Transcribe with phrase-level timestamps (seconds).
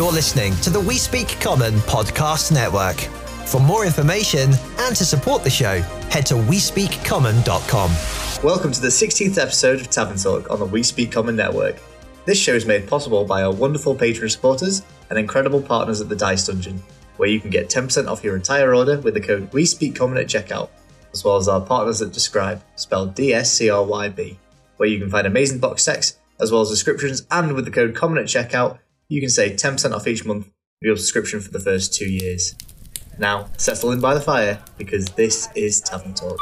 [0.00, 2.96] You're listening to the We Speak Common podcast network.
[3.46, 7.90] For more information and to support the show, head to WeSpeakCommon.com.
[8.42, 11.82] Welcome to the 16th episode of Tavern Talk on the We Speak Common Network.
[12.24, 16.16] This show is made possible by our wonderful patron supporters and incredible partners at the
[16.16, 16.82] Dice Dungeon,
[17.18, 20.16] where you can get 10% off your entire order with the code We Speak Common
[20.16, 20.70] at checkout,
[21.12, 24.38] as well as our partners at dScryb, spelled D S C R Y B,
[24.78, 27.94] where you can find amazing box sets as well as descriptions, and with the code
[27.94, 28.78] Common at checkout,
[29.10, 32.54] you can save 10% off each month of your subscription for the first two years.
[33.18, 36.38] Now, settle in by the fire because this is Tavern Talk.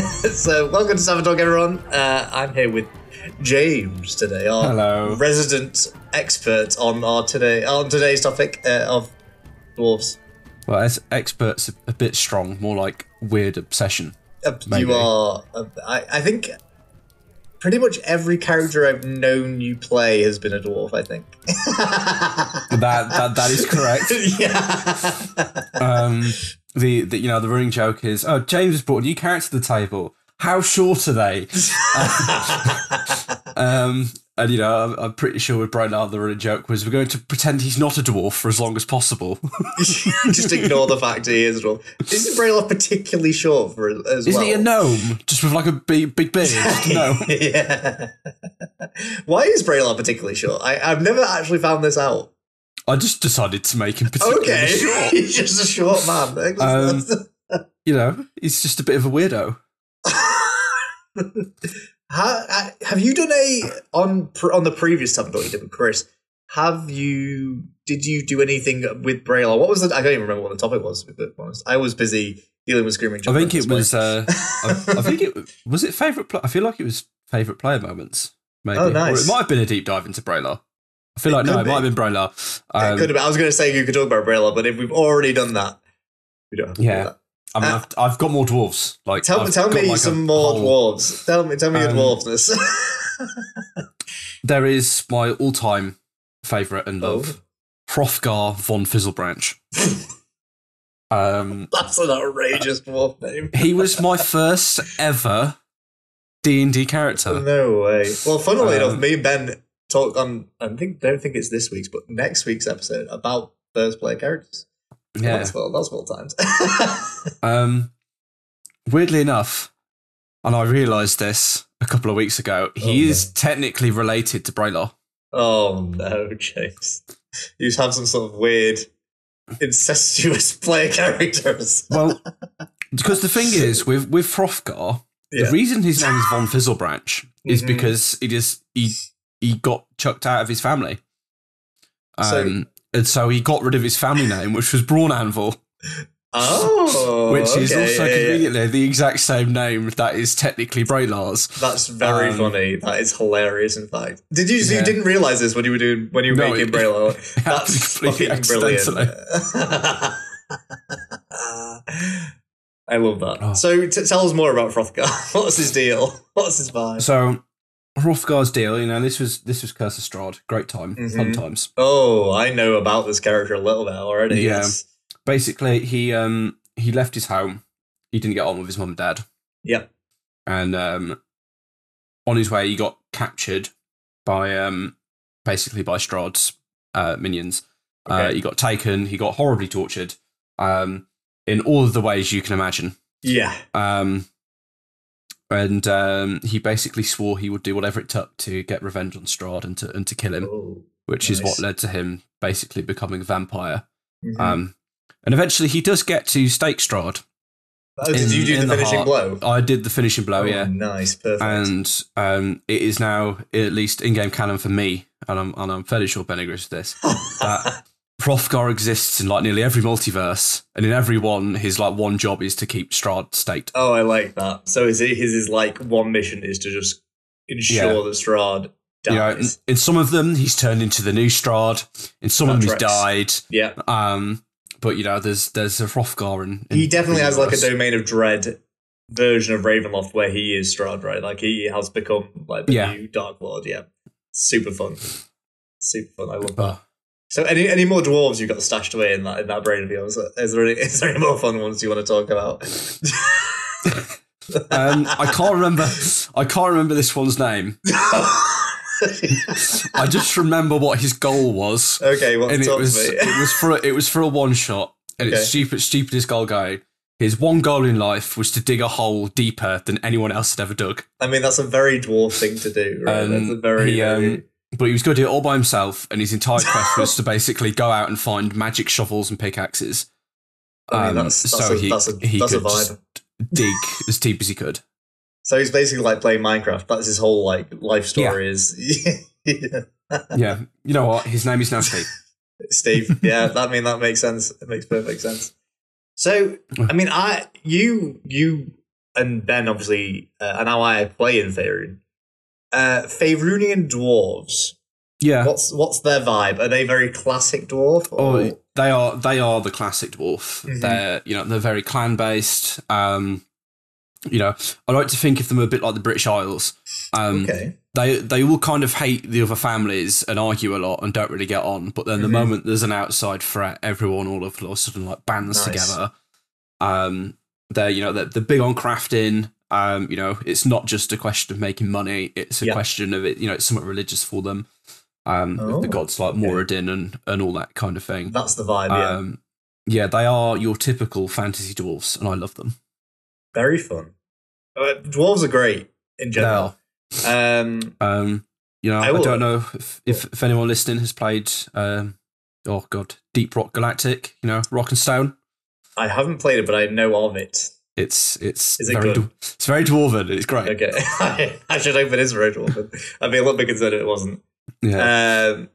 [0.32, 1.78] so, welcome to Tavern Talk, everyone.
[1.92, 2.86] Uh, I'm here with
[3.42, 5.14] James today, our Hello.
[5.16, 9.10] resident expert on our today on today's topic uh, of
[9.76, 10.18] dwarves.
[10.66, 14.14] Well, as experts, a- a bit strong, more like weird obsession.
[14.44, 15.44] Uh, you are.
[15.54, 16.48] Uh, I, I think
[17.58, 20.94] pretty much every character I've known you play has been a dwarf.
[20.94, 21.26] I think.
[22.80, 24.04] That that, that is correct.
[24.38, 25.64] yeah.
[25.74, 26.22] Um,
[26.74, 29.50] the, the you know the running joke is, oh, James has brought a new character
[29.50, 30.14] to the table.
[30.38, 31.42] How short are they?
[33.56, 34.08] um,
[34.40, 37.08] and you know, I'm, I'm pretty sure with Brian the running joke was we're going
[37.08, 39.38] to pretend he's not a dwarf for as long as possible.
[39.78, 41.82] Just ignore the fact he is a dwarf.
[42.10, 44.46] Isn't Braylon particularly short for as Isn't well?
[44.46, 46.48] he a gnome just with like a big big beard?
[46.88, 47.16] no.
[47.28, 48.08] yeah.
[49.26, 50.62] Why is Braylon particularly short?
[50.64, 52.32] I, I've never actually found this out.
[52.90, 55.10] I just decided to make him particularly Okay, short.
[55.12, 56.56] he's just a short man.
[56.60, 57.02] Um,
[57.86, 59.56] You know, he's just a bit of a weirdo.
[62.12, 66.08] Ha- have you done a on on the previous time you did with Chris?
[66.50, 69.56] Have you did you do anything with Braille?
[69.58, 69.84] What was?
[69.84, 71.04] I don't even remember what the topic was.
[71.04, 73.20] To be honest, I was busy dealing with screaming.
[73.28, 73.94] I think it was.
[73.94, 76.28] Uh, I, I think it was it favorite.
[76.28, 78.32] Pl- I feel like it was favorite player moments.
[78.64, 78.78] Maybe.
[78.78, 79.20] Oh, nice.
[79.20, 80.60] Or it might have been a deep dive into Brailler.
[81.16, 81.88] I feel It like no, could it might have be.
[81.90, 82.62] been Brailler.
[82.72, 84.66] Um, could have been- I was going to say you could talk about Braille, but
[84.66, 85.78] if we've already done that,
[86.50, 86.68] we don't.
[86.68, 86.98] Have to Yeah.
[86.98, 87.16] Do that.
[87.54, 88.98] I mean, Uh, I've, I've got more dwarves.
[89.06, 91.26] Like, Tell, I've tell me like, some more whole- dwarves.
[91.26, 92.56] Tell me, tell me your Um, dwarfness.
[94.42, 95.98] There is my all-time
[96.44, 97.16] favorite and Oh.
[97.16, 97.42] love,
[97.90, 99.56] Hrothgar von Fizzlebranch.
[101.10, 103.50] um, That's an outrageous dwarf name.
[103.54, 105.56] he was my first ever
[106.42, 107.38] D and D character.
[107.40, 108.14] No way.
[108.24, 110.48] Well, funnily Um, enough, me and Ben talk on.
[110.60, 114.66] I think don't think it's this week's, but next week's episode about first player characters.
[115.18, 115.38] Yeah.
[115.38, 116.34] that's well, that's well times.
[117.42, 117.90] Um,
[118.90, 119.72] weirdly enough,
[120.44, 124.52] and I realised this a couple of weeks ago, he Oh, is technically related to
[124.52, 124.92] Braylor.
[125.32, 127.02] oh no, James!
[127.58, 128.78] You have some sort of weird,
[129.60, 131.86] incestuous player characters.
[131.90, 132.20] Well,
[132.90, 135.02] because the thing is, with with Hrothgar,
[135.32, 135.46] Yeah.
[135.46, 137.66] the reason his name is von Fizzlebranch is Mhm.
[137.66, 138.92] because he just he
[139.40, 140.98] he got chucked out of his family.
[142.22, 145.54] So- Um, and so he got rid of his family name, which was Brawnanvil,
[146.32, 148.28] Oh, which is okay, also yeah, yeah, yeah.
[148.28, 151.48] conveniently the exact same name that is technically Braylar's.
[151.60, 152.76] That's very Um, funny.
[152.76, 153.76] That is hilarious.
[153.76, 154.60] In fact, did you?
[154.62, 156.74] So you didn't realize this when you were doing when you were No, making it-
[156.76, 158.88] happened That's fucking brilliant.
[162.88, 163.38] I love that.
[163.40, 163.54] Oh.
[163.54, 165.06] So t- tell us more about Hrothgar.
[165.34, 166.12] What's his deal?
[166.34, 167.02] What's his vibe?
[167.02, 167.42] So
[167.98, 171.34] Hrothgar's deal, you know, this was this was Curse of Strahd, great time, fun Mhm.
[171.34, 171.70] times.
[171.76, 174.36] Oh, I know about this character a little bit already.
[174.42, 174.58] Yeah.
[174.58, 174.84] Yes.
[175.26, 177.64] Basically, he um he left his home.
[178.12, 179.24] He didn't get on with his mum and dad,
[179.64, 179.90] Yep.
[180.46, 181.20] and um
[182.26, 183.70] on his way he got captured
[184.24, 184.96] by um
[185.44, 186.52] basically by Strahd's
[186.94, 187.62] uh, minions.
[188.06, 189.06] Uh, he got taken.
[189.06, 190.14] He got horribly tortured.
[190.58, 191.06] Um,
[191.46, 192.96] in all of the ways you can imagine.
[193.22, 193.56] Yeah.
[193.74, 194.26] Um,
[195.50, 199.22] and um, he basically swore he would do whatever it took to get revenge on
[199.24, 200.48] Strahd and to and to kill him.
[200.50, 200.82] Oh.
[201.06, 203.82] which is what led to him basically becoming a vampire.
[204.24, 204.38] Mhm.
[204.40, 204.74] Um,
[205.24, 207.22] and eventually he does get to stake Strahd.
[207.98, 209.06] oh, did in- you do the the finishing heart.
[209.06, 209.38] blow?
[209.42, 210.64] I did the finishing blow, Oh, yeah.
[210.70, 211.16] Nice.
[211.16, 211.42] Perfect.
[211.42, 215.82] And um, it is now at least in-game canon for me, and I'm and I'm
[215.84, 216.94] fairly sure Ben agrees with this.
[217.40, 217.84] That
[218.20, 222.42] Hrothgar exists in like nearly every multiverse, and in every one, his like one job
[222.42, 223.70] is to keep Strahd staked.
[223.74, 224.68] oh, I like that.
[224.68, 227.02] So is it his is like one mission is to just
[227.48, 227.92] ensure Yeah.
[227.92, 228.70] that Strahd
[229.08, 231.86] You know, in, in some of them, he's turned into the new Strahd.
[232.20, 233.32] In some of them, he's died.
[233.50, 233.72] yeah.
[233.88, 234.44] Um,
[234.80, 238.04] but you know, there's there's a Hrothgar and he definitely has like a domain of
[238.04, 238.60] dread
[239.10, 241.22] version of Ravenloft where he is Strahd, right?
[241.22, 242.92] Like he has become like the Yeah.
[242.92, 243.66] new Dark Lord.
[243.66, 243.82] Yeah,
[244.32, 244.96] super fun,
[245.80, 246.30] super fun.
[246.30, 246.80] I love that.
[247.30, 249.90] So, any any more dwarves you've got stashed away in that in that brain of
[249.90, 250.16] yours?
[250.36, 252.62] Is there any, is there any more fun ones you want to talk about?
[254.72, 255.86] um, I can't remember.
[256.34, 257.78] I can't remember this one's name.
[259.94, 263.72] I just remember what his goal was, okay, well, and it was it was for
[263.72, 265.38] a, it was for a one shot, and Okay.
[265.38, 266.82] it's stupid, stupidest goal going.
[267.18, 270.62] His one goal in life was to dig a hole deeper than anyone else had
[270.62, 271.04] ever dug.
[271.20, 273.22] I mean, that's a very dwarf thing to do, right?
[273.22, 274.42] Um, that's a very, he, um, very
[274.78, 277.16] But he was going to do it all by himself, and his entire quest was
[277.16, 280.10] to basically go out and find magic shovels and pickaxes.
[280.88, 282.98] I mean, Um, that's, that's, so a, he, that's, a, he that's a could
[283.52, 283.74] dig
[284.08, 284.80] as deep as he could.
[285.42, 286.86] So he's basically like playing Minecraft.
[286.86, 288.48] That's his whole like life story.
[288.48, 288.76] Is
[289.44, 289.80] yeah.
[290.36, 291.24] Yeah, you know what?
[291.24, 292.06] His name is now Steve.
[292.70, 293.18] Steve.
[293.22, 294.50] Yeah, that I mean that makes sense.
[294.50, 295.54] It makes perfect sense.
[296.14, 298.72] So I mean, I you you
[299.16, 301.98] and Ben obviously, uh, and how I play in Faerun.
[302.72, 304.74] Uh, Faerunian dwarves.
[305.20, 305.44] Yeah.
[305.44, 306.58] What's what's their vibe?
[306.58, 308.10] Are they very classic dwarf?
[308.12, 308.20] Or?
[308.20, 310.64] Oh, they are they are the classic dwarf.
[310.64, 310.80] Mhm.
[310.80, 312.80] They're you know they're very clan based.
[312.88, 313.44] Um,
[314.30, 314.54] you know,
[314.86, 316.74] I like to think of them a bit like the British Isles.
[317.12, 317.76] Um, okay.
[317.94, 321.30] They they all kind of hate the other families and argue a lot and don't
[321.30, 321.90] really get on.
[321.90, 322.32] But then the Mhm.
[322.32, 325.86] moment there's an outside threat, everyone all of a sudden like bands Nice.
[325.88, 326.12] together.
[326.80, 327.36] Um,
[327.70, 329.50] they're you know they're, they're big on crafting.
[329.70, 332.72] Um, you know, it's not just a question of making money; it's a Yeah.
[332.72, 333.38] question of it.
[333.38, 334.66] You know, it's somewhat religious for them.
[335.26, 336.40] Um, with Oh, the gods like okay.
[336.42, 338.30] Moradin and and all that kind of thing.
[338.30, 338.88] That's the vibe.
[338.90, 339.08] Yeah.
[339.10, 339.38] Um,
[339.86, 342.74] yeah, they are your typical fantasy dwarfs, and I love them.
[343.54, 344.14] very fun.
[344.76, 346.76] Uh, dwarves are great in general.
[347.26, 348.44] Um, Um,
[348.82, 352.14] you know, I I, don't know if, if, if anyone listening has played, um,
[352.66, 354.36] oh god, Deep Rock Galactic.
[354.42, 355.36] You know, Rock and Stone.
[355.96, 357.70] I haven't played it, but I know of it.
[357.96, 359.30] It's it's Is it very good?
[359.42, 360.30] it's very dwarven.
[360.30, 360.68] It's great.
[360.68, 360.90] Okay,
[361.68, 362.92] I should hope it is very dwarven.
[363.20, 364.42] I'd be a little bit concerned if it wasn't.
[364.82, 365.68] Yeah, Um,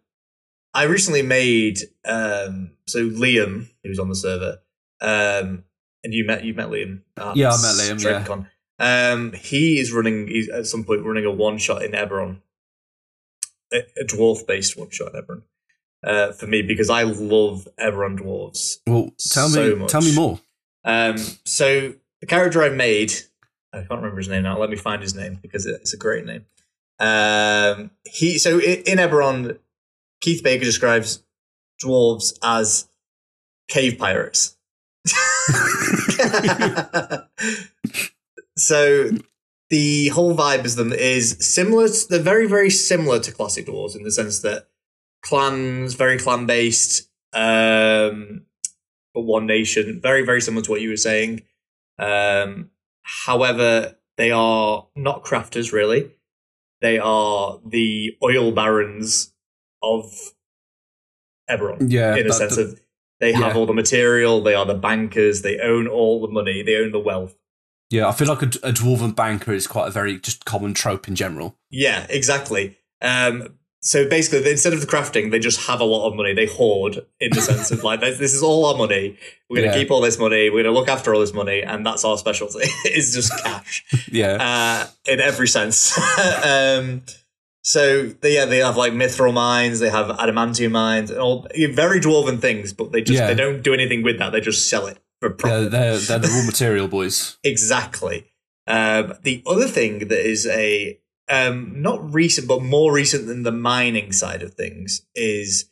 [0.74, 4.60] I recently made um, so Liam, who's on the server,
[5.02, 5.64] um,
[6.04, 7.02] and you met you met Liam.
[7.18, 8.24] at Yeah, I met Liam, yeah.
[8.24, 8.48] DragonCon.
[8.78, 10.28] Um, he is running.
[10.28, 12.42] He's at some point running a one shot in Eberron,
[13.74, 15.42] a, a dwarf based one shot in Eberron.
[16.04, 18.78] Uh, for me, because I love Eberron dwarves.
[18.88, 20.40] well, tell so me, tell me more.
[20.84, 21.94] Um, so
[22.26, 23.14] the character I made,
[23.72, 24.58] I can't remember his name now.
[24.58, 26.46] Let me find his name because it's a great name.
[27.00, 29.60] Um, he so in Eberron,
[30.22, 31.24] Keith Baker describes
[31.84, 32.90] dwarves as
[33.68, 34.58] cave pirates.
[38.58, 39.12] so
[39.70, 41.90] the whole vibe of them is similar.
[41.90, 44.68] To, they're very very similar to classic dwarves in the sense that
[45.22, 47.08] clans very clan based.
[47.34, 48.46] Um,
[49.14, 50.00] but one nation.
[50.02, 51.42] Very, very similar to what you were saying.
[51.98, 52.70] Um,
[53.04, 56.12] however, they are not crafters, really.
[56.82, 59.34] They are the oil barons
[59.82, 60.12] of
[61.50, 62.82] Eberron, Yeah, in a sense that- of
[63.22, 63.60] they have yeah.
[63.60, 67.00] all the material, they are the bankers, they own all the money, they own the
[67.00, 67.36] wealth.
[67.90, 68.08] yeah.
[68.08, 71.16] I feel like a, a dwarven banker is quite a very just common trope in
[71.16, 71.58] general.
[71.70, 72.78] Yeah, exactly.
[73.02, 76.34] Um, so basically, instead of the crafting, they just have a lot of money.
[76.34, 79.16] They hoard in the sense of like, this is all our money.
[79.48, 79.84] We're going to Yeah.
[79.84, 80.50] keep all this money.
[80.50, 82.62] We're going to look after all this money, and that's our specialty.
[82.86, 85.96] it's just cash Yeah, uh, in every sense.
[86.44, 87.04] um,
[87.62, 89.80] so they, yeah, they have like mithril mines.
[89.80, 92.74] They have adamantium mines, and all very dwarven things.
[92.74, 93.28] But they just Yeah.
[93.28, 94.32] they don't do anything with that.
[94.32, 97.38] They just sell it for yeah they're they're the raw material boys.
[97.44, 98.26] Exactly.
[98.68, 103.52] Um, the other thing that is a um, not recent, but more recent than the
[103.52, 105.70] mining side of things is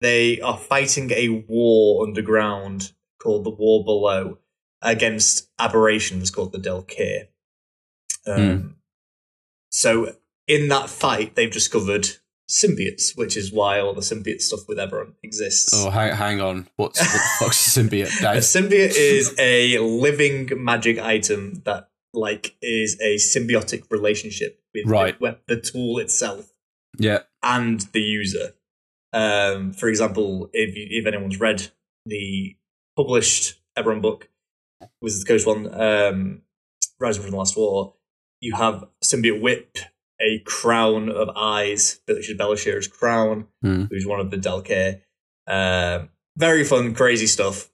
[0.00, 2.92] they are fighting a war underground
[3.22, 4.38] called the War Below
[4.82, 7.28] against aberrations called the Daelkyr.
[8.26, 8.76] Um,
[9.70, 10.14] So
[10.46, 12.08] in that fight, they've discovered
[12.48, 15.72] symbiotes, which is why all the symbiote stuff with Eberron exists.
[15.74, 16.68] Oh, hang, hang on.
[16.76, 18.20] What's what the fuck's a symbiote?
[18.22, 25.18] A symbiote is a living magic item that like is a symbiotic relationship with Right.
[25.20, 26.50] the, the tool itself
[26.98, 28.54] Yeah, and the user.
[29.12, 31.70] Um, for example, if you, if anyone's read
[32.06, 32.56] the
[32.96, 34.28] published Eberron book,
[35.00, 36.42] Wizards of the Coast one, um,
[36.98, 37.94] Rising from the Last War,
[38.40, 39.78] you have symbiote whip,
[40.20, 43.84] a crown of eyes, which is Belashyrra's crown, Hmm.
[43.84, 45.00] who's one of the Daelkyr.
[45.46, 47.70] Um, very fun, crazy stuff.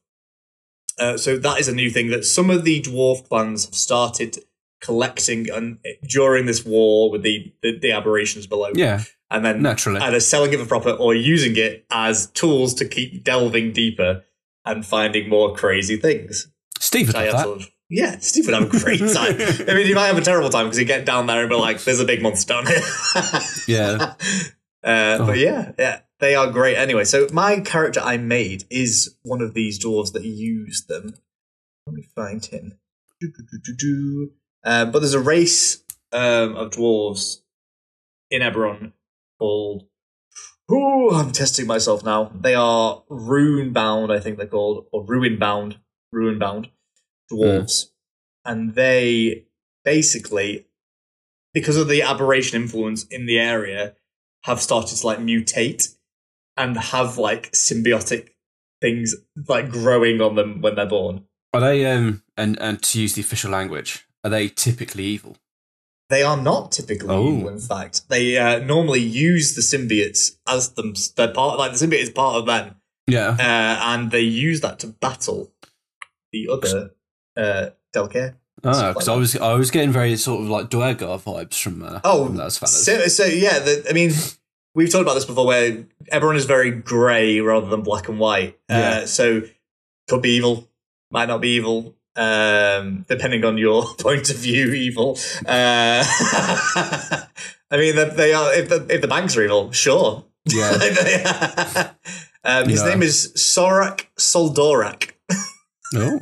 [0.99, 4.39] Uh, so that is a new thing that some of the dwarf clans have started
[4.81, 10.01] collecting and during this war with the, the, the aberrations below, yeah, and then naturally.
[10.01, 14.25] either selling it for profit or using it as tools to keep delving deeper
[14.65, 16.49] and finding more crazy things.
[16.79, 17.69] Steve would love that.
[17.93, 19.37] Yeah, Steve would have a great time.
[19.69, 21.57] I mean, he might have a terrible time because he'd get down there and be
[21.57, 22.81] like, "There's a big monster down here."
[23.67, 24.15] Yeah.
[24.83, 25.27] Uh, Oh.
[25.27, 26.77] But yeah, yeah, they are great.
[26.77, 31.15] Anyway, so my character I made is one of these dwarves that use them.
[31.87, 32.79] Let me find him.
[33.21, 34.31] Do, do, do,
[34.65, 37.41] Um, but there's a race um, of dwarves
[38.31, 38.93] in Eberron
[39.39, 39.87] called.
[40.71, 42.31] Ooh, I'm testing myself now.
[42.33, 45.79] They are rune bound, I think they're called, or ruin bound,
[46.13, 46.69] ruin bound
[47.33, 47.87] dwarves,
[48.45, 49.47] and they
[49.85, 50.67] basically,
[51.53, 53.95] because of the aberration influence in the area,
[54.45, 55.97] have started to like mutate
[56.57, 58.31] and have like symbiotic
[58.81, 59.15] things
[59.49, 61.25] like growing on them when they're born.
[61.53, 65.37] Are they um and and to use the official language, are they typically evil?
[66.09, 67.39] They are not typically Oh.
[67.39, 68.09] evil, in fact.
[68.09, 70.95] They uh, normally use the symbiotes as them.
[71.17, 73.29] They're part, like the symbiote is part of them, Yeah.
[73.39, 75.53] uh, and they use that to battle
[76.33, 76.91] the other
[77.37, 78.35] uh, Daelkyr.
[78.63, 81.63] Oh, Stuff because like I was I was getting very sort of like Duergar vibes
[81.63, 82.85] from uh, Oh, from those fellas.
[82.85, 84.11] So, so yeah, the, I mean,
[84.75, 88.59] we've talked about this before, where everyone is very grey rather than black and white.
[88.69, 88.79] Yeah.
[89.03, 89.43] Uh, so
[90.09, 90.69] could be evil,
[91.11, 94.73] might not be evil, um, depending on your point of view.
[94.73, 95.19] Evil.
[95.47, 96.05] Uh,
[97.73, 98.53] I mean, they, they are.
[98.55, 100.25] If the if the banks are evil, sure.
[100.47, 100.71] Yeah.
[102.45, 102.89] um, his Yeah.
[102.89, 105.13] name is Sorak Soldorak.
[105.95, 106.21] oh,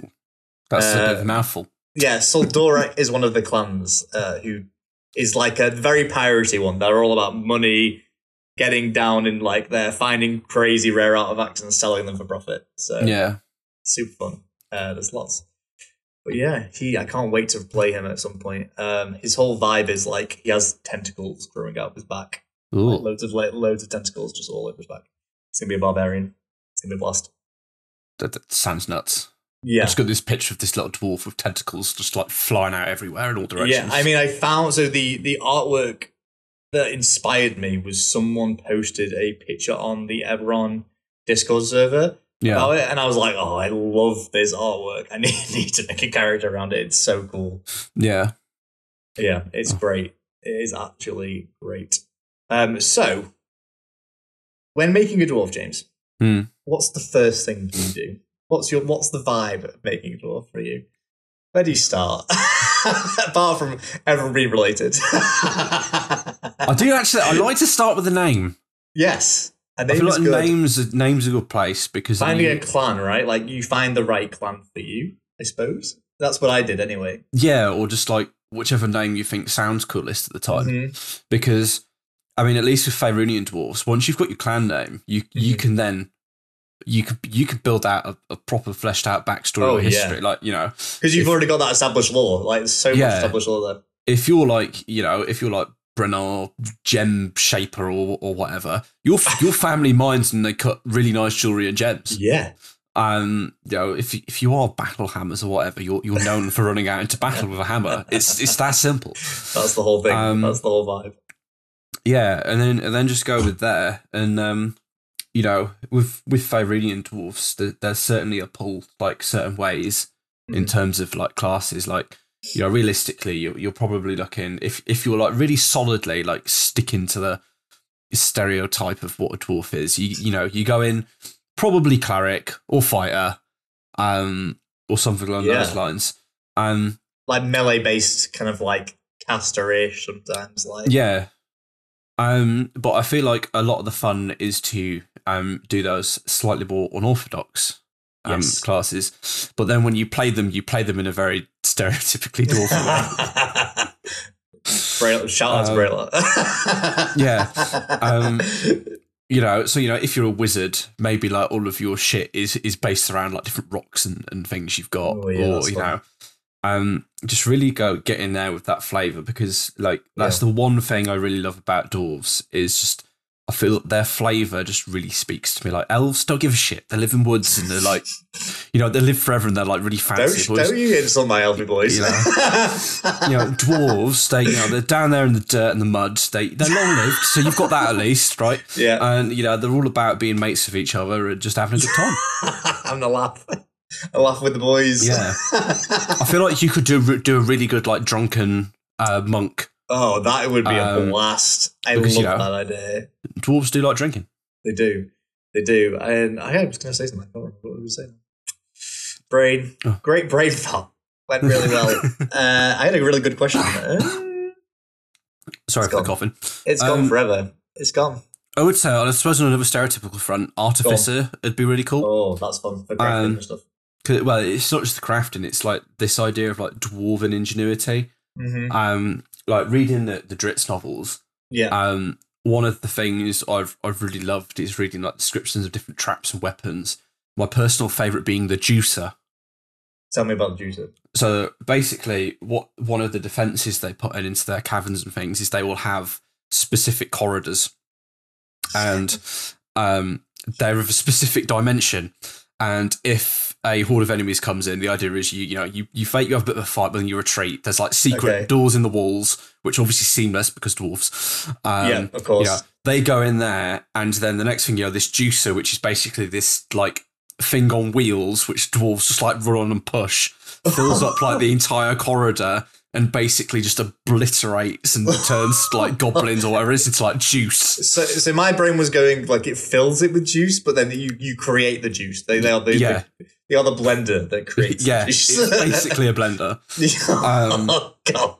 [0.70, 1.66] that's a bit of Uh, a mouthful.
[1.94, 4.64] Yeah, Soldorak is one of the clans uh, who
[5.16, 6.78] is like a very piratey one.
[6.78, 8.02] They're all about money,
[8.56, 12.66] getting down in like they're finding crazy rare artifacts and selling them for profit.
[12.76, 13.36] So Yeah.
[13.84, 14.42] super fun.
[14.70, 15.44] Uh, there's lots.
[16.28, 18.70] But yeah, he I can't wait to play him at some point.
[18.76, 23.00] Um, his whole vibe is like he has tentacles growing out of his back, like
[23.00, 25.04] loads of like, loads of tentacles just all over his back.
[25.50, 26.34] It's gonna be a barbarian.
[26.74, 27.30] It's gonna be a blast.
[28.18, 29.30] That, that sounds nuts.
[29.62, 32.74] Yeah, I just got this picture of this little dwarf with tentacles just like flying
[32.74, 33.90] out everywhere in all directions.
[33.90, 36.08] Yeah, I mean, I found so the the artwork
[36.72, 40.84] that inspired me was someone posted a picture on the Eberron
[41.26, 42.70] Discord server yeah.
[42.72, 45.06] it, and I was like, oh, I love this artwork.
[45.10, 46.86] I need, need to make a character around it.
[46.86, 47.62] It's so cool.
[47.96, 48.32] Yeah.
[49.18, 50.14] Yeah, it's great.
[50.42, 52.00] It is actually great.
[52.50, 53.32] Um, so
[54.74, 55.84] when making a dwarf, James,
[56.20, 56.42] Hmm.
[56.64, 58.18] what's the first thing you do?
[58.48, 60.84] What's your what's the vibe of making a dwarf for you?
[61.52, 62.26] Where do you start?
[63.26, 64.96] Apart from everyone being related.
[65.02, 67.22] I do actually.
[67.22, 68.56] I like to start with the name.
[68.94, 70.30] yes, a I name feel like good.
[70.44, 73.26] names names a good place because Finding you- a clan, right?
[73.26, 75.14] Like you find the right clan for you.
[75.40, 77.24] I suppose that's what I did anyway.
[77.32, 80.66] yeah, or just like whichever name you think sounds coolest at the time.
[80.66, 81.22] Mhm.
[81.30, 81.84] Because
[82.36, 85.54] I mean, at least with Faerunian dwarves, once you've got your clan name, you you
[85.54, 85.58] Mhm.
[85.58, 86.10] can then
[86.86, 89.90] you could you could build out a, a proper fleshed out backstory Oh, or yeah.
[89.90, 90.20] history.
[90.20, 90.68] Like you know,
[91.00, 92.42] Because you've If- already got that established lore.
[92.44, 93.06] Like there's so Yeah.
[93.08, 93.82] much established lore there.
[94.06, 95.68] if you're like you know if you're like
[95.98, 96.52] Brennar
[96.84, 101.68] gem shaper or or whatever, your your family mines and they cut really nice jewelry
[101.68, 102.16] and gems.
[102.20, 102.52] Yeah.
[102.96, 106.64] Um, you know, if if you are battle hammers or whatever, you're you're known for
[106.64, 108.04] running out into battle with a hammer.
[108.10, 109.12] It's it's that simple.
[109.12, 110.12] That's the whole thing.
[110.16, 111.14] Um, That's the whole vibe.
[112.04, 114.76] Yeah, and then and then just go with there, and um,
[115.34, 120.08] you know, with with Faerunian dwarfs, there, there's certainly a pull like certain ways
[120.48, 120.70] in Mhm.
[120.70, 121.86] terms of like classes.
[121.86, 122.16] Like
[122.54, 127.06] you know, realistically, you're, you're probably looking if if you're like really solidly like sticking
[127.08, 127.40] to the
[128.12, 129.98] stereotype of what a dwarf is.
[129.98, 131.06] You you know, you go in
[131.56, 133.38] probably cleric or fighter,
[133.98, 135.58] um, or something along Yeah.
[135.64, 136.14] those lines.
[136.56, 140.64] Um, Like melee based, kind of like caster-ish sometimes.
[140.64, 141.26] Like Yeah.
[142.16, 146.20] Um, but I feel like a lot of the fun is to um do those
[146.30, 147.80] slightly more unorthodox
[148.28, 148.60] um Yes.
[148.60, 149.52] classes.
[149.56, 153.92] But then when you play them, you play them in a very stereotypically dwarfy way.
[154.98, 156.08] Braille, shout out to Um, Braille.
[157.16, 157.50] yeah.
[158.02, 158.40] Um,
[159.30, 162.30] You know, so you know, if you're a wizard, maybe like all of your shit
[162.32, 165.18] is is based around like different rocks and, and things you've got.
[165.18, 165.84] Oh, yeah, or, you fun.
[165.84, 166.00] know,
[166.64, 170.48] um just really go get in there with that flavour because like that's Yeah.
[170.48, 173.04] the one thing I really love about dwarves is just
[173.48, 175.72] I feel their flavour just really speaks to me.
[175.72, 176.86] Like elves don't give a shit.
[176.90, 178.04] They live in woods and they're like,
[178.74, 180.46] you know, they live forever and they're like really fancy.
[180.46, 181.96] don't, Whereas, don't you insult my elfie boys.
[181.96, 185.86] You you know, dwarves, they you know, they're down there in the dirt and the
[185.86, 186.18] mud.
[186.18, 188.62] They they're long lived, so you've got that at least, right?
[188.76, 188.98] yeah.
[189.00, 191.80] And you know, they're all about being mates with each other and just having a
[191.80, 192.14] good time.
[192.84, 193.46] I'm the laugh.
[194.12, 195.08] I laugh with the boys.
[195.08, 195.32] Yeah.
[195.52, 199.70] I feel like you could do do a really good like drunken uh, monk.
[199.90, 201.74] Oh, that would be a Um, blast.
[201.86, 203.08] I because, love you know- that idea.
[203.40, 204.26] Dwarves do like drinking.
[204.64, 205.10] They do.
[205.54, 205.96] They do.
[206.00, 207.20] And I was going to say something.
[207.20, 208.14] I can't remember what I was saying.
[209.30, 209.76] brain.
[209.84, 209.98] Oh.
[210.02, 210.92] Great brain thought.
[211.28, 211.88] Went really well.
[212.20, 213.60] uh, I had a really good question.
[215.48, 216.04] Uh, Sorry It's for the gone.
[216.04, 216.32] coughing.
[216.66, 217.52] it's gone Um, forever.
[217.76, 218.20] It's gone.
[218.56, 222.04] I would say, I suppose, on another stereotypical front, Artificer It'd be really cool.
[222.04, 223.60] Oh, that's fun for crafting Um, and stuff.
[224.24, 228.10] well, it's not just the crafting; it's like this idea of like dwarven ingenuity.
[228.36, 231.22] hmm Um, like reading the the Drizzt novels.
[231.50, 231.68] Yeah.
[231.68, 235.98] Um, one of the things I've I've really loved is reading like descriptions of different
[235.98, 236.98] traps and weapons.
[237.36, 239.14] My personal favorite being the juicer.
[240.12, 240.90] Tell me about the juicer.
[241.14, 245.40] So basically, what one of the defenses they put in into their caverns and things
[245.40, 247.74] is they will have specific corridors,
[248.74, 249.18] and
[249.76, 250.24] um,
[250.58, 252.14] they're of a specific dimension.
[252.60, 255.86] And if a horde of enemies comes in, the idea is you you know you
[255.92, 257.64] you fight, you have a bit of a fight, but then you retreat.
[257.64, 258.46] There's like secret Okay.
[258.46, 261.48] doors in the walls, which obviously seamless because dwarves.
[261.64, 262.46] Um, yeah, of course.
[262.48, 265.72] yeah, they go in there, and then the next thing you know, this juicer, which
[265.72, 267.04] is basically this like
[267.40, 270.28] thing on wheels, which dwarves just like run on and push,
[270.74, 276.52] fills up like the entire corridor and basically just obliterates and turns like goblins or
[276.52, 277.58] whatever it is into like juice.
[277.58, 281.10] So, so my brain was going like it fills it with juice, but then you
[281.18, 282.22] you create the juice.
[282.24, 283.04] They they are Yeah.
[283.18, 284.86] they the blender that creates.
[284.86, 286.58] Yeah, it's basically a blender.
[287.08, 288.36] Um, oh god,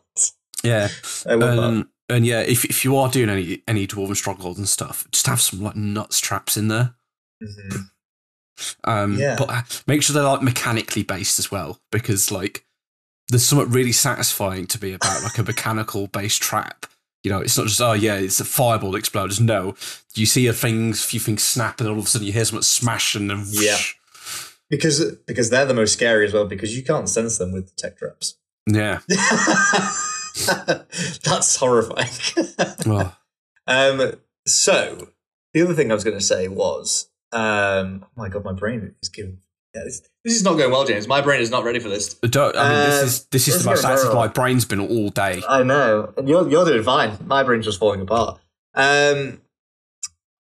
[0.63, 0.89] Yeah,
[1.25, 1.87] that.
[2.11, 5.41] and, yeah, if if you are doing any any dwarven strongholds and stuff, just have
[5.41, 6.95] some like nuts traps in there.
[7.43, 7.91] Mhm.
[8.85, 9.37] Um, Yeah.
[9.39, 12.65] But uh, make sure they're like mechanically based as well, because like
[13.29, 16.87] there's something really satisfying to be about like a mechanical based trap.
[17.25, 19.41] You know, it's not just oh yeah, it's a fireball explodes.
[19.41, 19.75] No,
[20.15, 22.63] you see a things, few things snap, and all of a sudden you hear something
[22.63, 23.73] smash, and then Yeah.
[23.75, 23.95] whoosh.
[24.71, 27.73] Because because they're the most scary as well because you can't sense them with the
[27.77, 28.37] tech traps.
[28.67, 29.01] yeah.
[31.25, 32.09] That's horrifying.
[32.87, 33.17] Oh,
[33.67, 34.13] um,
[34.47, 35.09] so
[35.53, 38.95] the other thing I was going to say was, um, oh my god, my brain
[39.03, 39.39] is giving.
[39.75, 41.07] Yeah, this, this is not going well, James.
[41.07, 42.15] My brain is not ready for this.
[42.15, 45.11] don't, I mean, Um, this is this is the most active my brain's been all
[45.11, 45.43] day.
[45.49, 47.19] I know, and you're you're doing fine.
[47.27, 48.41] My brain's just falling apart.
[48.75, 49.41] Um,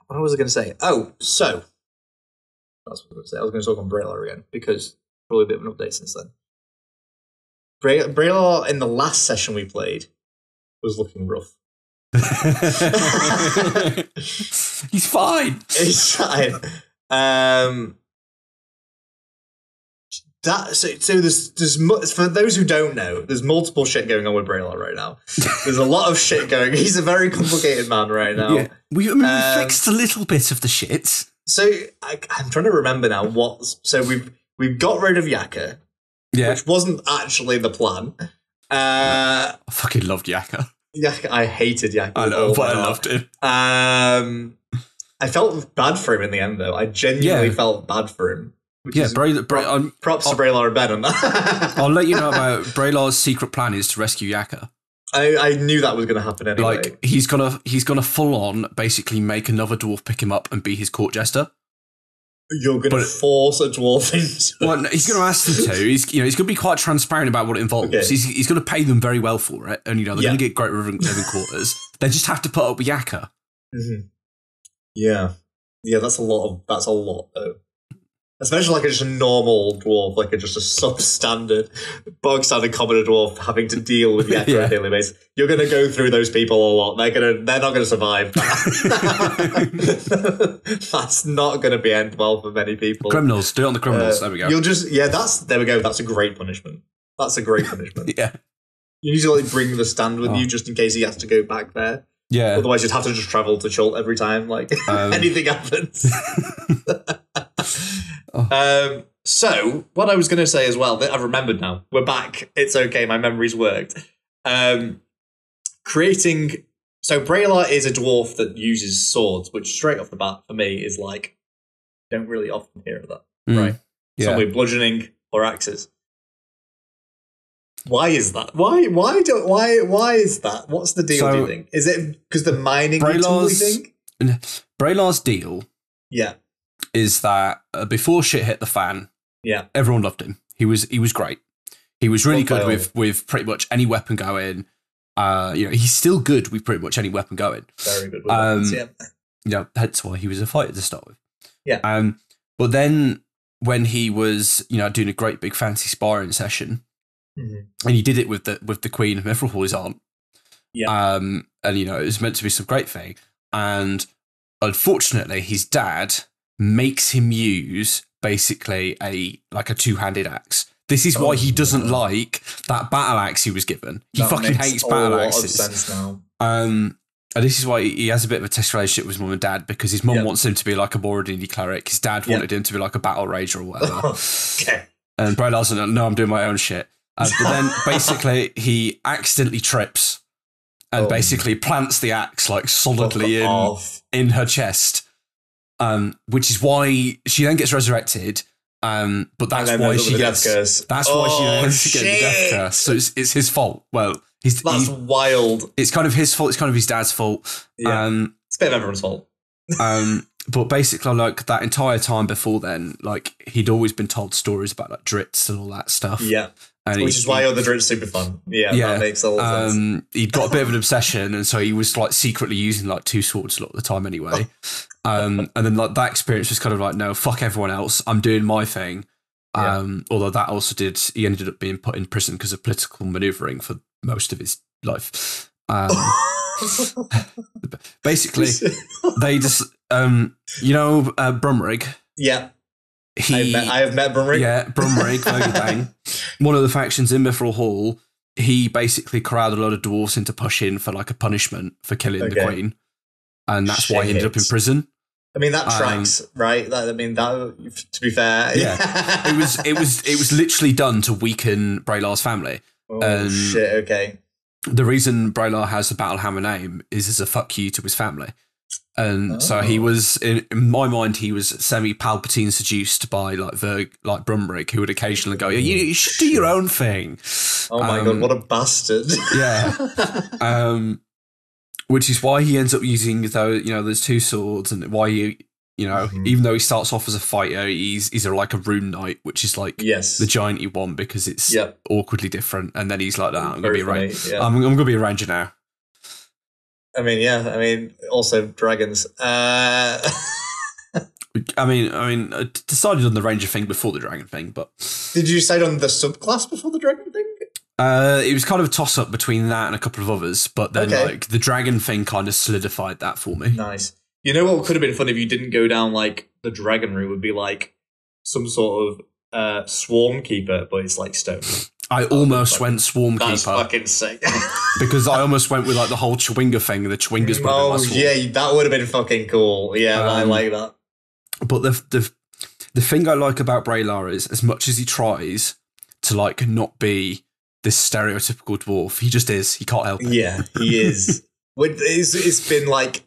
[0.07, 0.75] what was I going to say?
[0.81, 1.64] Oh, so
[2.88, 3.38] that's what I was going to say.
[3.38, 4.96] I was going to talk on Braylor again because
[5.29, 6.31] probably a bit of an update since then.
[7.81, 10.07] Bray- Braylor in the last session we played
[10.83, 11.55] was looking rough.
[14.90, 15.61] He's fine.
[15.77, 16.55] He's fine.
[17.11, 17.96] Um,
[20.44, 24.27] that so, so there's there's mu- for those who don't know, there's multiple shit going
[24.27, 25.18] on with Braylor right now.
[25.64, 26.72] There's a lot of shit going.
[26.74, 28.55] He's a very complicated man right now.
[28.55, 28.68] Yeah.
[28.90, 31.24] We, I mean, we Um, fixed a little bit of the shit.
[31.49, 31.69] So
[32.03, 33.65] I, I'm trying to remember now what.
[33.83, 35.79] So we've we've got rid of Yaka,
[36.35, 36.51] Yeah.
[36.51, 38.15] which wasn't actually the plan.
[38.21, 38.27] Uh,
[38.71, 40.71] I fucking loved Yaka.
[40.95, 42.13] Yaka, I hated Yaka.
[42.21, 43.29] I know, but I loved him.
[43.43, 44.59] Um,
[45.21, 46.75] I felt bad for him in the end, though.
[46.75, 47.55] I genuinely Yeah.
[47.55, 48.53] felt bad for him.
[48.85, 49.65] Which Yeah, Bray, Bray,
[50.01, 51.75] props to Braylor and Ben on that.
[51.77, 54.71] I'll let you know about Braylar's secret plan is to rescue Yaka.
[55.14, 56.77] I, I knew that was going to happen anyway.
[56.77, 60.62] Like he's gonna he's gonna full on basically make another dwarf pick him up and
[60.62, 61.51] be his court jester.
[62.51, 65.75] You're going to force a dwarf into Well, no, he's gonna ask them to.
[65.85, 67.88] He's you know he's gonna be quite transparent about what it involves.
[67.88, 67.99] Okay.
[68.07, 70.31] He's he's gonna pay them very well for it, and you know they're Yeah.
[70.31, 70.99] gonna get great living,
[71.31, 71.75] quarters.
[72.01, 73.31] They just have to put up with Yaka.
[73.75, 74.09] Mhm.
[74.94, 75.33] Yeah,
[75.85, 77.57] yeah, that's a lot of that's a lot though.
[78.40, 81.68] Especially like a just a normal dwarf, like a just a substandard,
[82.22, 84.66] bog standard commoner dwarf having to deal with on Yeah.
[84.66, 85.18] a daily basis.
[85.35, 86.94] You're going to go through those people a lot.
[86.96, 88.33] They're gonna, they're not going to survive.
[90.92, 93.11] that's not going to be end well for many people.
[93.11, 94.18] Criminals, do it on the criminals.
[94.18, 94.48] Uh, there we go.
[94.48, 95.81] You'll just, yeah, that's there we go.
[95.81, 96.83] That's a great punishment.
[97.18, 98.14] That's a great punishment.
[98.16, 98.33] Yeah,
[99.03, 100.35] You need to like bring the stand with Oh.
[100.35, 102.07] you just in case he has to go back there.
[102.31, 102.57] yeah.
[102.57, 106.07] Otherwise, you'd have to just travel to Chult every time, like Um, anything happens.
[108.35, 108.97] Oh.
[108.99, 111.85] um, so, what I was going to say as well, that I've remembered now.
[111.93, 112.51] We're back.
[112.57, 113.05] It's okay.
[113.07, 113.95] My memory's worked.
[114.45, 115.03] Um,
[115.85, 116.64] creating.
[117.03, 120.77] So, Braylar is a dwarf that uses swords, which straight off the bat for me
[120.85, 121.37] is like,
[122.11, 123.25] don't really often hear of that.
[123.49, 123.75] Mm, Right.
[124.17, 124.27] Yeah.
[124.27, 125.88] Some with bludgeoning or axes.
[127.87, 128.55] Why is that?
[128.55, 128.87] Why?
[128.88, 129.47] Why do?
[129.47, 129.81] Why?
[129.81, 130.69] Why is that?
[130.69, 131.31] What's the deal?
[131.33, 131.69] do you think?
[131.73, 133.12] Is it because the mining tool?
[133.14, 133.95] You Braylar's- think?
[134.81, 135.64] Braylar's deal
[136.11, 136.35] Yeah.
[136.99, 139.09] Is that uh, before shit hit the fan,
[139.43, 139.67] Yeah.
[139.75, 140.39] everyone loved him.
[140.55, 141.39] He was he was great.
[142.01, 144.67] He was really good with with pretty much any weapon going.
[145.17, 147.65] Uh, you know, he's still good with pretty much any weapon going.
[147.81, 148.23] Very good.
[148.29, 148.87] Um, weapons, yeah.
[149.45, 151.17] Know, that's why he was a fighter to start with.
[151.65, 151.81] Yeah.
[151.83, 152.21] Um,
[152.59, 153.23] but then
[153.61, 156.85] when he was, you know, doing a great big fancy sparring session,
[157.37, 157.67] Mhm.
[157.85, 160.01] and he did it with the with the Queen of his aunt.
[160.73, 160.87] Yeah.
[161.15, 163.17] Um, and you know, it was meant to be some great thing,
[163.53, 164.07] and
[164.63, 166.15] unfortunately, his dad
[166.59, 170.66] makes him use basically a like a two-handed axe.
[170.88, 171.92] This is why Oh, he doesn't no.
[171.92, 174.03] like that battle axe he was given.
[174.14, 175.90] He That fucking hates battle axes.
[176.40, 176.99] Um,
[177.37, 179.33] and this is why he has a bit of a test relationship with his mum
[179.33, 180.23] and dad because his mum Yeah.
[180.23, 181.88] wants him to be like a Moradini cleric.
[181.88, 182.37] His dad Yeah.
[182.37, 184.14] wanted him to be like a battle rager or whatever.
[184.62, 184.87] okay.
[185.18, 186.88] and Brad Larson, no, I'm doing my own shit.
[187.18, 190.21] Uh, but then basically he accidentally trips
[190.90, 191.09] and Oh.
[191.09, 194.03] basically plants the axe like solidly Fuck in off.
[194.11, 195.03] in her chest.
[195.81, 198.43] Um, which is why she then gets resurrected.
[198.83, 200.85] Um, but that's why she gets death curse.
[200.88, 202.77] that's why she Oh, ends up getting the death curse.
[202.77, 203.85] So it's, it's his fault.
[203.93, 205.73] Well, he's, That's he- wild.
[205.77, 206.51] it's kind of his fault.
[206.51, 207.67] It's kind of his dad's fault.
[207.77, 208.05] Yeah.
[208.07, 209.29] Um, It's a bit of everyone's fault.
[209.81, 214.73] um, but basically, like that entire time before then, like he'd always been told stories
[214.73, 216.21] about like Drizzt and all that stuff.
[216.21, 216.51] Yeah.
[216.92, 218.40] And Which he- is why other drinks super fun.
[218.48, 219.77] Yeah, Yeah, that makes a lot of sense.
[219.77, 222.88] um, he'd got a bit of an obsession, and so he was like secretly using
[222.88, 224.46] like two swords a lot of the time anyway.
[225.05, 228.03] Um, and then like that experience was kind of like, no, fuck everyone else.
[228.07, 229.07] I'm doing my thing.
[229.57, 229.79] Yeah.
[229.79, 233.07] Um, although that also did, he ended up being put in prison because of political
[233.07, 235.51] maneuvering for most of his life.
[235.70, 235.88] Um,
[238.05, 238.48] basically,
[239.20, 241.87] they just, um, you know, uh, Brumrig.
[242.16, 242.51] yeah,
[243.18, 244.40] He, I have met, I have met Brumrig.
[244.40, 245.24] yeah, Brumrig,
[246.38, 247.98] one of the factions in Mithril Hall.
[248.37, 252.28] He basically corralled a lot of dwarves into pushing for like a punishment for killing
[252.28, 252.74] the queen,
[253.48, 254.87] and that's why he ended up in prison.
[255.35, 256.04] I mean that Um,
[256.35, 256.68] right?
[256.68, 257.54] That, I mean that.
[257.92, 259.28] To be fair, Yeah.
[259.28, 262.61] It was it was it was literally done to weaken Braylar's family.
[262.88, 263.85] oh um, shit.
[263.85, 264.18] Okay.
[264.64, 268.31] The reason Braylar has the Battlehammer name is as a fuck you to his family.
[268.99, 269.83] And so he Oh.
[269.83, 274.71] was in, in my mind he was semi Palpatine seduced by like Verg like Brumrig
[274.73, 277.19] who would occasionally go, Yeah, you, you should do your own thing.
[277.71, 279.07] Oh my Um, god, what a bastard!
[279.37, 279.73] Yeah.
[280.41, 281.01] um,
[281.87, 285.11] which is why he ends up using though you know, those two swords, and why
[285.11, 285.39] he,
[285.77, 286.27] you know, Mhm.
[286.27, 289.21] even though he starts off as a fighter, he's he's a, like a rune knight,
[289.23, 290.19] which is like yes.
[290.19, 291.79] the giant you want because it's Yep.
[291.89, 294.31] awkwardly different, and then he's like, "Nah, I'm gonna be a ranger.
[294.31, 294.45] yeah.
[294.45, 295.53] I'm, I'm gonna be a ranger now."
[296.99, 297.53] I mean, yeah.
[297.55, 299.07] I mean, also dragons.
[299.21, 300.01] Uh,
[301.57, 304.51] I mean, I mean, I d- decided on the ranger thing before the dragon thing,
[304.51, 304.71] but
[305.15, 307.25] did you decide on the subclass before the dragon thing?
[307.79, 310.49] uh, it was kind of a toss up between that and a couple of others.
[310.49, 311.05] But then, Okay.
[311.05, 313.51] like, the dragon thing kind of solidified that for me.
[313.51, 313.93] Nice.
[314.25, 316.95] You know what could have been fun if you didn't go down like the dragon
[316.95, 317.75] route would be like
[318.25, 319.01] some sort of
[319.33, 321.41] uh swarm keeper, but it's like stone.
[321.90, 323.57] I almost went swarm That's keeper.
[323.57, 324.22] fucking sick.
[324.79, 326.83] because I almost went with like the whole Chwinga thing.
[326.85, 329.77] The Chwinga's my oh yeah, that would have been fucking cool.
[329.77, 330.74] Yeah, I Um, like that.
[331.40, 332.11] But the the
[332.74, 335.57] the thing I like about Braylar is, as much as he tries
[336.03, 337.24] to like not be
[337.62, 339.55] this stereotypical dwarf, he just is.
[339.55, 340.09] He can't help it.
[340.09, 341.24] Yeah, he is.
[341.61, 343.03] It's, it's been like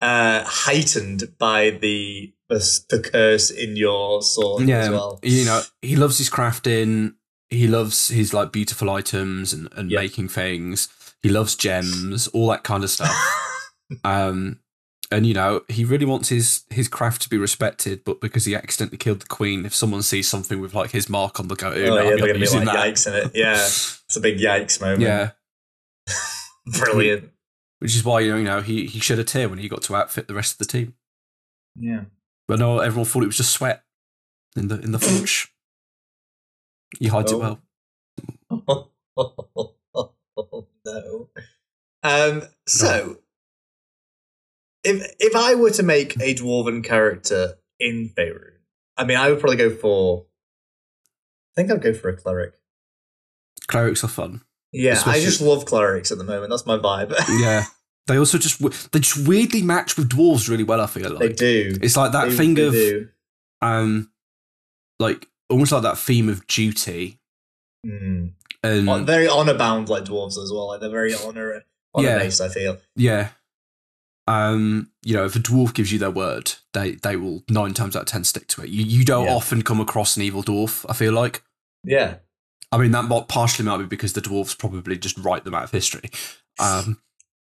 [0.00, 4.78] uh heightened by the the, the curse in your sword yeah.
[4.78, 5.20] as well.
[5.22, 7.16] You know, he loves his crafting.
[7.52, 10.00] He loves his like beautiful items and, and Yeah.
[10.00, 10.88] making things.
[11.22, 13.14] He loves gems, all that kind of stuff.
[14.04, 14.58] um,
[15.10, 18.02] and you know, he really wants his his craft to be respected.
[18.04, 21.38] But because he accidentally killed the queen, if someone sees something with like his mark
[21.38, 22.74] on the go, Oh, no, yeah, I'm they're gonna be like that.
[22.76, 23.30] yikes in it.
[23.34, 25.02] Yeah, it's a big yikes moment.
[25.02, 25.30] Yeah.
[26.66, 27.30] brilliant.
[27.80, 29.82] which is why you know, you know he he shed a tear when he got
[29.82, 30.94] to outfit the rest of the team.
[31.78, 32.04] Yeah.
[32.48, 33.84] But no, everyone thought it was just sweat
[34.56, 35.52] in the in the flinch.
[36.98, 37.58] He hides Oh.
[38.50, 38.92] it well.
[40.84, 41.28] no.
[42.02, 43.18] Um, so,
[44.84, 48.54] if if I were to make a dwarven character in Faerun,
[48.96, 50.26] I mean, I would probably go for.
[51.56, 52.54] I think I'd go for a cleric.
[53.68, 54.42] Clerics are fun.
[54.72, 56.50] Yeah, Especially- I just love clerics at the moment.
[56.50, 57.14] That's my vibe.
[57.40, 57.66] Yeah,
[58.06, 60.80] they also just they just weirdly match with dwarves really well.
[60.80, 61.32] I feel like they
[61.72, 61.78] do.
[61.82, 63.08] it's like that They- thing they of do.
[63.60, 64.10] um,
[64.98, 67.18] like almost like that theme of duty
[67.86, 68.32] Mm.
[68.62, 70.68] and very honor bound like dwarves as well.
[70.68, 72.18] Like they're very honor honor Yeah.
[72.18, 72.40] based.
[72.40, 72.78] I feel.
[72.96, 73.30] yeah.
[74.28, 77.96] Um, you know, if a dwarf gives you their word, they they will nine times
[77.96, 78.68] out of ten stick to it.
[78.68, 79.34] You you don't Yeah.
[79.34, 80.86] often come across an evil dwarf.
[80.88, 81.42] I feel like.
[81.84, 82.16] Yeah.
[82.70, 85.64] I mean, that might, partially might be because the dwarves probably just write them out
[85.64, 86.10] of history.
[86.58, 87.00] Um,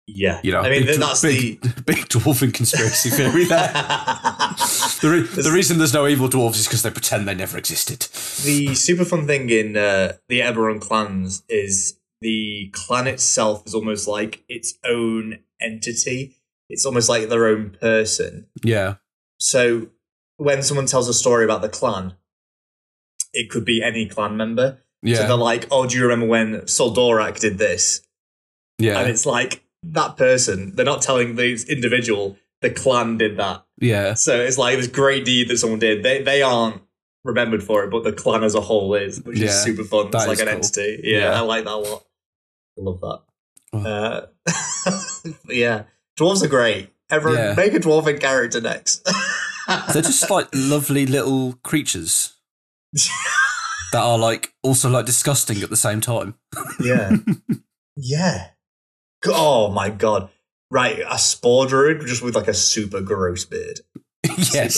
[0.08, 0.40] Yeah.
[0.42, 1.82] you know, I mean, big, that's big, the.
[1.86, 3.70] big dwarfing conspiracy theory there.
[5.00, 8.00] The, re- the reason there's no evil dwarves is because they pretend they never existed.
[8.44, 14.08] the super fun thing in uh, the Eberron clans is the clan itself is almost
[14.08, 16.34] like its own entity.
[16.68, 18.48] It's almost like their own person.
[18.64, 18.94] Yeah,
[19.38, 19.90] So
[20.36, 22.14] when someone tells a story about the clan,
[23.32, 24.78] it could be any clan member.
[25.02, 25.18] Yeah.
[25.18, 28.02] So they're like, "Oh, do you remember when Soldorak did this?"
[28.78, 29.62] yeah, And it's like
[29.92, 30.74] that person.
[30.74, 32.36] They're not telling the individual.
[32.60, 33.64] the clan did that.
[33.80, 34.14] Yeah.
[34.14, 36.02] So it's like this great deed that someone did.
[36.02, 36.80] They they aren't
[37.24, 40.06] remembered for it, but the clan as a whole is, which Yeah, is super fun.
[40.06, 40.54] It's like an cool.
[40.56, 41.00] entity.
[41.04, 41.32] Yeah, Yeah.
[41.34, 42.04] I like that a lot.
[42.78, 43.20] I love that.
[43.72, 43.78] Oh.
[43.84, 44.26] Uh,
[45.48, 45.82] yeah,
[46.18, 46.90] dwarves are great.
[47.10, 47.54] Everyone, Yeah.
[47.54, 49.04] make a dwarven character next.
[49.92, 52.34] They're just like lovely little creatures
[53.92, 56.34] that are like also like disgusting at the same time.
[56.80, 57.10] yeah,
[57.96, 58.48] yeah.
[59.26, 60.30] Oh my god!
[60.70, 63.80] Right, a spore druid just with like a super gross beard.
[64.24, 64.74] yes.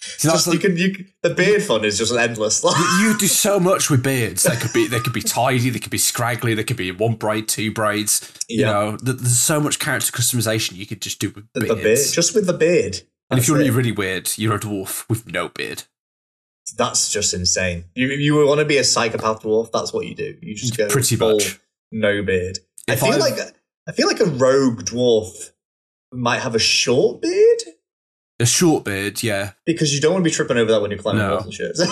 [0.00, 2.62] See, just, you can, you, the beard fun is just endless.
[2.62, 4.44] you, you do so much with beards.
[4.44, 7.16] They could be they could be tidy, they could be scraggly, they could be one
[7.16, 8.32] braid, two braids.
[8.48, 11.74] You know, th- there's so much character customization you could just do with the, beards.
[11.74, 13.02] the beard, just with the beard.
[13.30, 15.84] and if you're really, really weird, you're a dwarf with no beard.
[16.76, 17.84] That's just insane.
[17.94, 19.70] You you want to be a psychopath dwarf?
[19.72, 20.36] That's what you do.
[20.40, 21.60] You just go Pretty full much.
[21.94, 22.58] No beard.
[22.88, 23.54] If I feel I've- like
[23.88, 25.50] I feel like a rogue dwarf
[26.12, 27.58] might have a short beard
[28.40, 29.52] A short beard, yeah.
[29.66, 31.32] because you don't want to be tripping over that when you're climbing No.
[31.34, 31.76] walls and shit.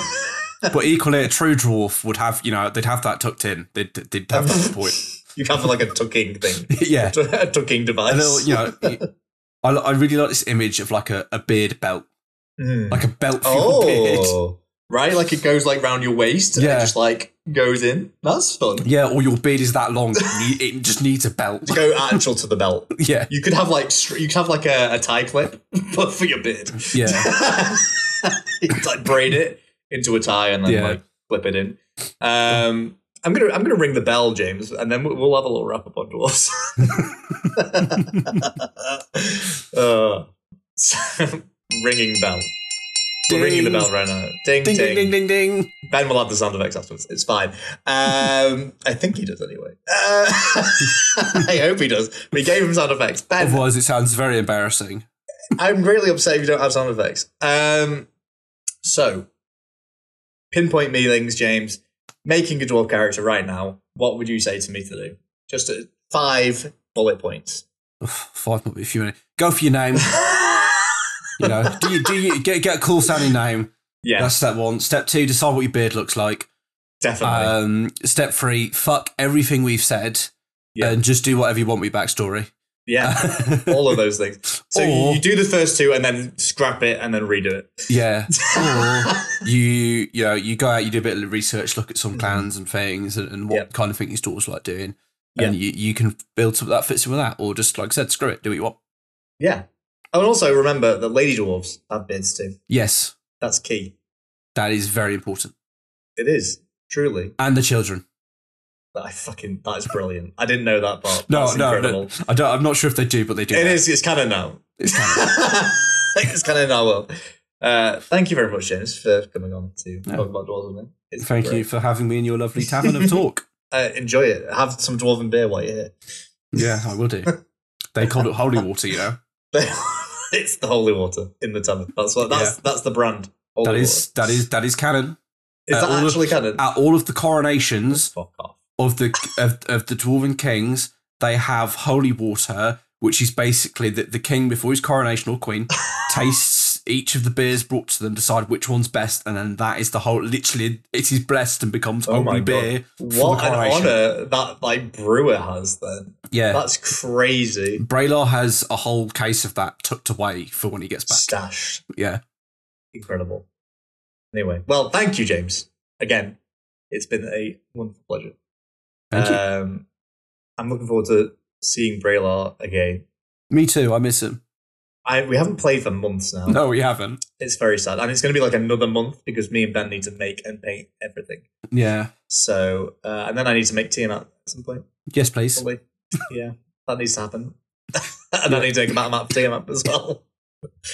[0.73, 3.67] But equally, a true dwarf would have, you know, they'd have that tucked in.
[3.75, 4.95] They'd, they'd have that point.
[5.35, 7.11] you have like a tucking thing, yeah.
[7.17, 8.15] a tucking device.
[8.15, 9.15] A little, you know,
[9.65, 12.05] I, I really like this image of like a, a beard belt,
[12.61, 12.91] Mm.
[12.93, 14.19] like a belt for your beard.
[14.23, 16.77] Oh, right, like it goes like round your waist and Yeah.
[16.77, 18.13] it just like goes in.
[18.23, 18.79] That's fun.
[18.85, 21.67] Yeah, or your beard is that long, it just needs a belt.
[21.67, 22.87] To go actual to the belt.
[22.99, 25.63] Yeah, You could have like you could have like a, a tie clip,
[25.97, 26.71] but for your beard.
[26.95, 27.09] yeah.
[28.63, 30.87] you like braid it into a tie and then Yeah.
[30.89, 31.79] like flip it in.
[32.21, 35.49] Um, I'm gonna I'm gonna ring the bell, James, and then we'll, we'll have a
[35.49, 36.51] little wrap up on dwarfs.
[39.77, 40.25] uh,
[41.85, 42.39] ringing bell.
[43.33, 44.29] We're ringing the bell right now.
[44.45, 45.73] Ding, Ding, ding, ding, ding, ding, ding.
[45.91, 47.07] Ben will have the sound effects afterwards.
[47.11, 47.51] It's fine.
[47.87, 49.73] Um, I think he does anyway.
[49.89, 50.27] Uh,
[51.49, 52.29] I hope he does.
[52.33, 53.23] We gave him sound effects.
[53.23, 55.05] Ben, Otherwise, it sounds very embarrassing.
[55.59, 57.31] I'm really upset if you don't have sound effects.
[57.41, 58.09] Um,
[58.83, 59.27] so,
[60.53, 61.81] pinpoint me things, James.
[62.25, 63.81] Making a dwarf character right now.
[63.95, 65.17] What would you say to me to do?
[65.51, 65.75] Just uh,
[66.11, 67.65] five bullet points.
[68.01, 69.21] Ugh, Five might be a few minutes.
[69.39, 69.97] Go for your name.
[71.43, 73.73] You know, do you do you get get a cool sounding name?
[74.05, 74.81] yeah, That's step one.
[74.81, 76.49] Step two, decide what your beard looks like.
[77.01, 77.47] definitely.
[77.47, 80.21] Um, step three, fuck everything we've said,
[80.75, 80.91] Yeah.
[80.91, 82.51] and just do whatever you want with backstory.
[82.87, 83.15] yeah,
[83.69, 84.63] all of those things.
[84.71, 87.71] So Or- you do the first two and then scrap it and then redo it.
[87.89, 88.27] Yeah.
[88.57, 91.99] Or you you know you go out, you do a bit of research, look at
[91.99, 94.95] some clans and things, and, and what kind of thing your stores like doing,
[95.39, 97.95] and you, you can build something that fits in with that, or just like I
[97.95, 98.77] said, screw it, do what you want.
[99.39, 99.63] Yeah.
[100.15, 102.57] Oh, and also remember that lady dwarves have beards too.
[102.69, 103.97] Yes, That's key.
[104.55, 105.55] that is very important,
[106.17, 107.33] It is truly.
[107.39, 108.05] and the children.
[108.95, 110.35] I fucking that is brilliant.
[110.37, 111.25] I didn't know that part.
[111.31, 112.03] No, That's no, incredible.
[112.05, 112.51] no, I don't.
[112.51, 113.55] I'm not sure if they do, but they do.
[113.55, 113.71] It now.
[113.73, 114.59] It's kind of now.
[114.79, 115.71] It's kind
[116.17, 116.85] it's kind of now.
[116.85, 117.09] Well,
[117.63, 120.17] uh, thank you very much, James, for coming on to No.
[120.17, 120.91] talk about dwarves with me.
[121.11, 121.59] It's Thank great.
[121.59, 123.47] you for having me in your lovely tavern of talk.
[123.71, 124.53] Uh, enjoy it.
[124.53, 125.91] Have some dwarven beer while you're here.
[126.53, 127.25] yeah, I will do.
[127.95, 129.17] They call it holy water, you know.
[130.41, 131.93] it's the holy water in the tavern.
[131.97, 132.31] That's what.
[132.31, 133.31] That's that's the brand.
[133.55, 135.17] Holy That is that is that is canon.
[135.67, 136.57] Is that of- actually canon?
[136.59, 138.15] At all of the coronations,
[138.79, 144.13] of the of, of the dwarven kings, they have holy water, which is basically that
[144.13, 145.69] the king before his coronation or queen
[146.11, 149.79] tastes each of the beers brought to them, decide which one's best, and then that
[149.79, 150.23] is the whole.
[150.23, 152.45] Literally, it is blessed and becomes Oh my God.
[152.45, 152.85] beer.
[152.99, 155.79] What an honor that like brewer has.
[155.79, 157.79] Then Yeah, that's crazy.
[157.79, 161.19] Braylar has a whole case of that tucked away for when he gets back.
[161.19, 161.85] Stashed.
[161.97, 162.21] Yeah,
[162.95, 163.47] Incredible.
[164.35, 165.71] Anyway, well, thank you, James.
[166.01, 166.39] Again,
[166.91, 168.33] it's been a wonderful pleasure.
[169.11, 169.35] thank you.
[169.35, 169.87] Um,
[170.59, 173.05] I'm looking forward to seeing Braylar again.
[173.51, 173.93] Me too.
[173.95, 174.43] I miss him.
[175.05, 176.47] I we haven't played for months now.
[176.47, 177.27] No, we haven't.
[177.41, 179.91] It's very sad, and it's going to be like another month because me and Ben
[179.91, 181.43] need to make and paint everything.
[181.71, 182.09] Yeah.
[182.29, 184.85] So, uh, and then I need to make Tiamat at some point.
[185.13, 185.57] Yes, please.
[185.57, 185.81] Probably,
[186.31, 186.53] yeah,
[186.87, 187.55] that needs to happen.
[188.33, 190.23] and I need to make a battle map for Tiamat as well,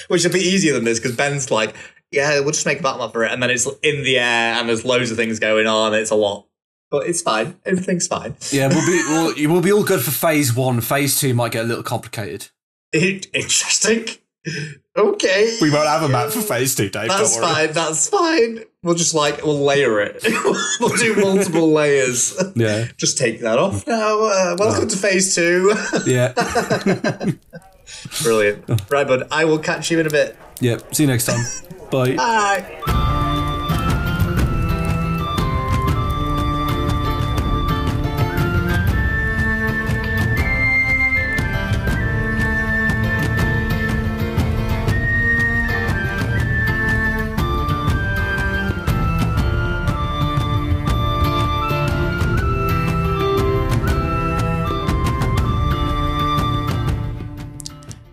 [0.07, 1.75] which will be easier than this because Ben's like,
[2.11, 4.55] yeah, we'll just make a battle map for it, and then it's in the air
[4.55, 5.93] and there's loads of things going on.
[5.93, 6.47] It's a lot,
[6.89, 7.59] but it's fine.
[7.63, 8.35] Everything's fine.
[8.51, 9.03] Yeah, we'll be
[9.45, 10.81] we'll, we'll be all good for phase one.
[10.81, 12.47] Phase two might get a little complicated.
[12.91, 14.07] It, interesting.
[14.97, 15.57] Okay.
[15.61, 17.09] We won't have a map for phase two, Dave.
[17.09, 17.53] That's don't worry.
[17.67, 17.73] fine.
[17.73, 18.59] That's fine.
[18.81, 20.23] We'll just like we'll layer it.
[20.79, 22.41] we'll do multiple layers.
[22.55, 24.23] Yeah, Just take that off now.
[24.23, 25.73] Uh, welcome to phase two.
[26.05, 26.33] yeah,
[28.23, 28.89] Brilliant.
[28.89, 29.27] Right, bud.
[29.31, 30.37] I will catch you in a bit.
[30.61, 30.95] Yep.
[30.95, 31.45] See you next time.
[31.91, 32.15] Bye.
[32.15, 32.95] Bye.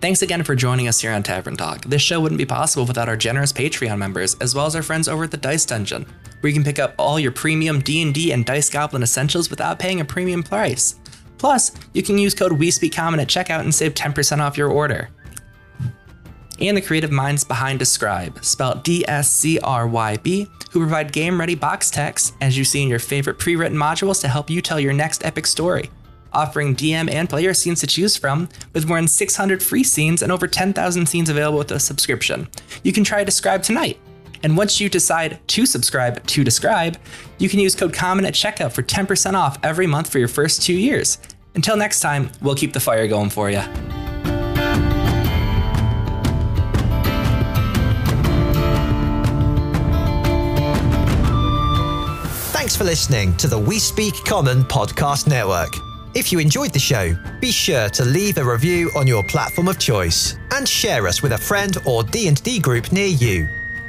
[0.07, 1.85] Thanks again for joining us here on Tavern Talk.
[1.85, 5.09] This show wouldn't be possible without our generous Patreon members, as well as our friends
[5.09, 6.07] over at the Dice Dungeon,
[6.39, 10.01] where you can pick up all your premium D&D and Dice Goblin essentials without paying
[10.01, 10.95] a premium price.
[11.39, 15.09] Plus, you can use code WeSpeakCommon at checkout and save 10% off your order.
[16.61, 22.63] And the creative minds behind dScryb, spelled D-S-C-R-Y-B, who provide game-ready box text, as you
[22.63, 25.91] see in your favorite pre-written modules to help you tell your next epic story
[26.37, 30.31] offering DM and player scenes to choose from, with more than 600 free scenes and
[30.31, 32.49] over 10,000 scenes available with a subscription.
[32.83, 33.99] You can try dScryb tonight.
[34.43, 36.97] And once you decide to subscribe to dScryb,
[37.39, 40.63] you can use code COMMON at checkout for 10% off every month for your first
[40.63, 41.19] two years.
[41.55, 43.63] Until next time, we'll keep the fire going for you.
[52.53, 55.96] Thanks for listening to the We Speak Common podcast network.
[56.17, 59.79] If you enjoyed the show, be sure to leave a review on your platform of
[59.79, 63.47] choice and share us with a friend or D&D group near you.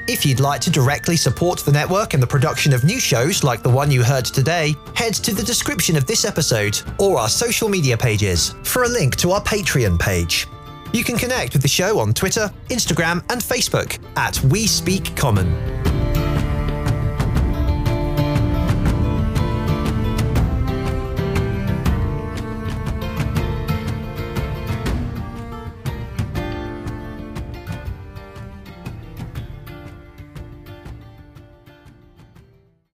[0.10, 3.64] If you'd like to directly support the network and the production of new shows like
[3.64, 7.70] the one you heard today, head to the description of this episode or our social
[7.70, 10.48] media pages for a link to our Patreon page.
[10.92, 15.97] You can connect with the show on Twitter, Instagram, and Facebook at We Speak Common.